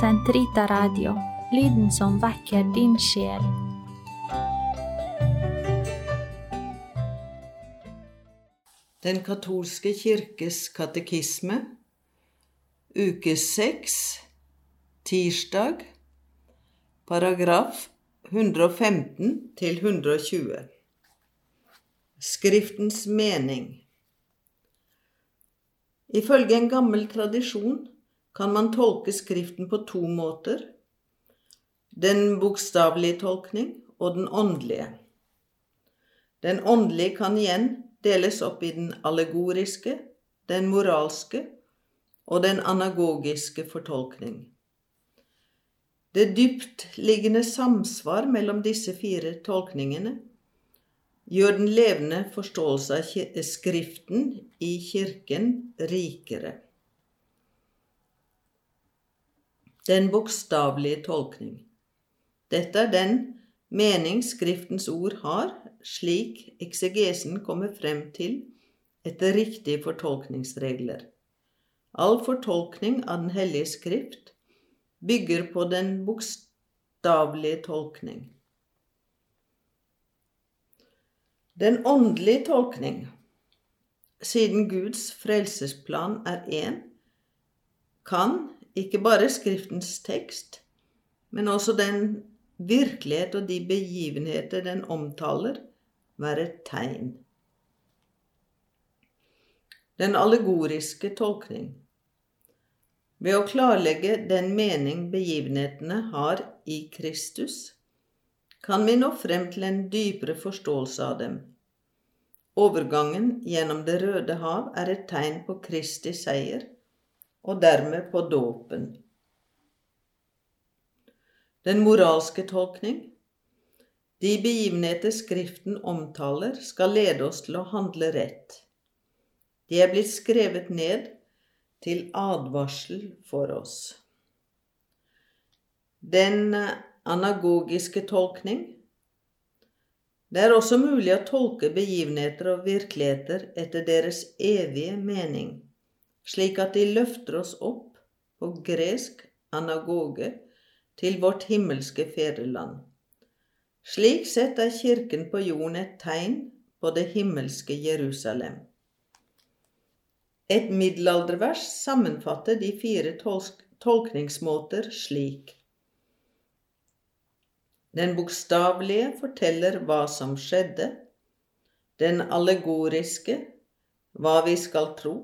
[0.00, 1.12] Sentrita Radio,
[1.52, 3.44] lyden som vekker din sjel.
[9.06, 11.60] Den katolske kirkes katekisme,
[12.90, 14.18] uke seks,
[15.06, 15.86] tirsdag,
[17.06, 17.86] paragraf
[18.32, 20.58] 115 til 120.
[22.18, 23.76] Skriftens mening.
[26.10, 27.84] Ifølge en gammel tradisjon
[28.34, 30.62] kan man tolke Skriften på to måter
[31.94, 33.68] den bokstavelige tolkning
[34.02, 34.88] og den åndelige.
[36.42, 37.68] Den åndelige kan igjen
[38.04, 39.94] deles opp i den allegoriske,
[40.50, 41.44] den moralske
[42.26, 44.42] og den anagogiske fortolkning.
[46.14, 50.18] Det dyptliggende samsvar mellom disse fire tolkningene
[51.30, 54.28] gjør den levende forståelse av Skriften
[54.62, 56.58] i Kirken rikere.
[59.84, 61.58] Den bokstavelige tolkning.
[62.50, 63.18] Dette er den
[63.68, 65.50] mening Skriftens ord har,
[65.84, 68.38] slik eksegesen kommer frem til
[69.04, 71.02] etter riktige fortolkningsregler.
[72.00, 74.32] All fortolkning av Den hellige Skrift
[75.04, 78.24] bygger på den bokstavelige tolkning.
[81.60, 83.04] Den åndelige tolkning,
[84.22, 86.80] siden Guds frelsesplan er én,
[88.08, 90.60] kan ikke bare Skriftens tekst,
[91.30, 92.24] men også den
[92.58, 95.60] virkelighet og de begivenheter den omtaler,
[96.16, 97.14] være et tegn.
[99.98, 101.72] Den allegoriske tolkning.
[103.18, 107.74] Ved å klarlegge den mening begivenhetene har i Kristus,
[108.64, 111.38] kan vi nå frem til en dypere forståelse av dem.
[112.58, 116.66] Overgangen gjennom Det røde hav er et tegn på Kristi seier,
[117.44, 118.86] og dermed på dåpen.
[121.64, 123.02] Den moralske tolkning
[124.20, 128.60] De begivenheter Skriften omtaler, skal lede oss til å handle rett.
[129.68, 131.10] De er blitt skrevet ned
[131.84, 133.76] til advarsel for oss.
[136.00, 136.56] Den
[137.04, 138.64] anagogiske tolkning
[140.28, 145.60] Det er også mulig å tolke begivenheter og virkeligheter etter deres evige mening,
[146.24, 147.98] slik at de løfter oss opp
[148.40, 149.24] på gresk
[149.54, 150.32] anagoge
[151.00, 152.80] til vårt himmelske fedreland.
[153.84, 156.38] Slik sett er Kirken på jorden et tegn
[156.80, 158.62] på det himmelske Jerusalem.
[160.48, 163.14] Et middelaldervers sammenfatter de fire
[163.80, 165.54] tolkningsmåter slik.
[167.94, 170.90] Den bokstavelige forteller hva som skjedde,
[172.00, 173.38] den allegoriske
[174.18, 175.14] hva vi skal tro,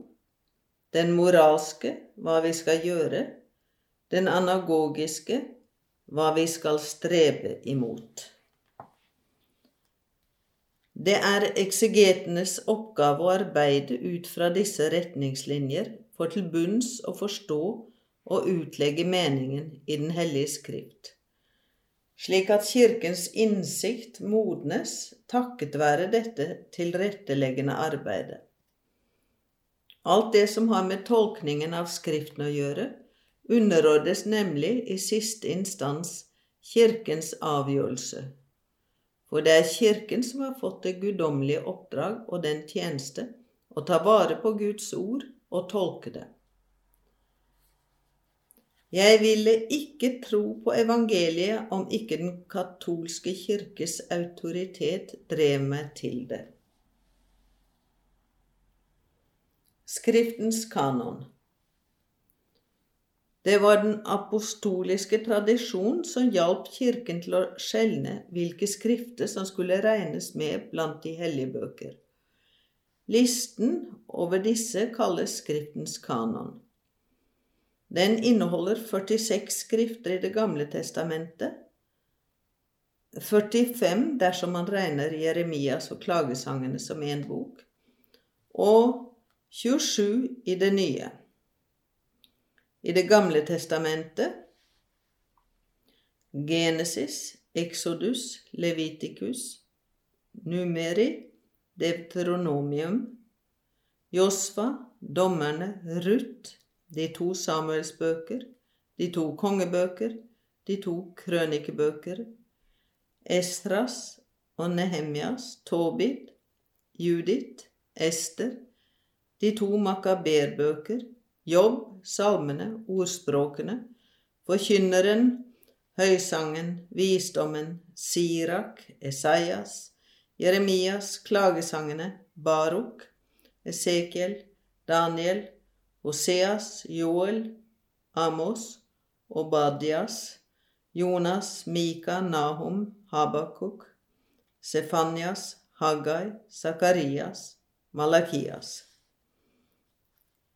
[0.95, 3.23] den moralske hva vi skal gjøre,
[4.11, 5.39] den anagogiske
[6.11, 8.27] hva vi skal strebe imot.
[11.01, 17.63] Det er eksegetenes oppgave å arbeide ut fra disse retningslinjer for til bunns å forstå
[18.31, 21.15] og utlegge meningen i Den hellige skrift,
[22.21, 28.50] slik at Kirkens innsikt modnes takket være dette tilretteleggende arbeidet.
[30.03, 32.91] Alt det som har med tolkningen av Skriften å gjøre,
[33.51, 36.27] underordnes nemlig i siste instans
[36.73, 38.29] Kirkens avgjørelse
[39.31, 43.29] for det er Kirken som har fått det guddommelige oppdrag og den tjeneste
[43.71, 45.23] å ta vare på Guds ord
[45.55, 46.27] og tolke det.
[48.91, 56.25] Jeg ville ikke tro på evangeliet om ikke den katolske kirkes autoritet drev meg til
[56.27, 56.41] det.
[59.91, 61.25] Skriftens kanon
[63.43, 69.81] det var den apostoliske tradisjon som hjalp Kirken til å skjelne hvilke skrifter som skulle
[69.81, 71.95] regnes med blant de hellige bøker.
[73.09, 76.59] Listen over disse kalles Skriftens kanon.
[77.89, 81.57] Den inneholder 46 skrifter i Det gamle testamentet,
[83.19, 87.65] 45 dersom man regner Jeremias og klagesangene som én bok,
[88.55, 89.10] og
[89.51, 91.11] 27 i det nye.
[92.83, 94.33] I Det gamle testamentet
[96.33, 99.61] Genesis, Exodus, Leviticus,
[100.33, 101.27] Numeri,
[101.75, 103.19] Deuteronomium,
[104.11, 104.69] Josfa,
[105.01, 106.55] Dommerne, Ruth,
[106.95, 108.41] de to Samuelsbøker,
[108.99, 110.15] de to kongebøker,
[110.67, 112.25] de to krønikebøker,
[113.27, 114.21] Estras
[114.57, 116.31] og Nehemjas, Tobit,
[116.95, 118.70] Judith, Ester,
[119.41, 121.01] de to makaberbøker,
[121.47, 123.81] Jobb, salmene, ordspråkene,
[124.47, 125.45] Forkynneren,
[125.99, 129.93] Høysangen, Visdommen, Sirak, Esaias,
[130.39, 133.09] Jeremias, Klagesangene, Baruk,
[133.65, 134.45] Esekiel,
[134.87, 135.49] Daniel,
[136.05, 137.57] Hoseas, Joel,
[138.15, 138.81] Amos,
[139.29, 140.39] Obadias,
[140.93, 143.85] Jonas, Mika, Nahum, Habakuk,
[144.61, 147.57] Sefanias, Haggai, Sakarias,
[147.95, 148.90] Malakias.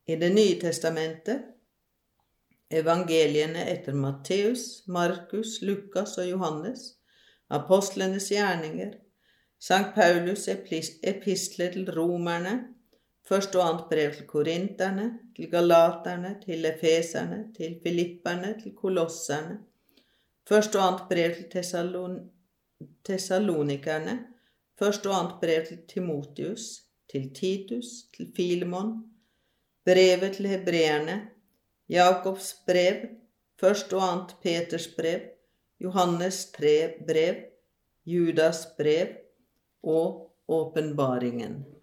[0.06, 1.46] I Det nye testamentet
[2.74, 6.82] evangeliene etter Matteus, Markus, Lukas og Johannes,
[7.48, 8.98] apostlenes gjerninger,
[9.64, 10.50] Sankt Paulus'
[11.08, 12.52] epistler til romerne,
[13.28, 15.06] første og annet brev til korinterne,
[15.36, 19.58] til galaterne, til efeserne, til filipperne, til kolosserne,
[20.48, 22.18] første og annet brev til Tessalon
[23.04, 24.18] tessalonikerne,
[24.78, 26.68] første og annet brev til Timotius,
[27.08, 27.86] til Titus,
[28.16, 29.13] til Filemon,
[29.84, 31.18] brevet til hebreerne,
[31.88, 33.08] Jakobs brev,
[33.60, 35.20] først og annet Peters brev,
[35.80, 37.42] Johannes tre brev,
[38.06, 39.16] Judas brev
[39.82, 41.73] og åpenbaringen.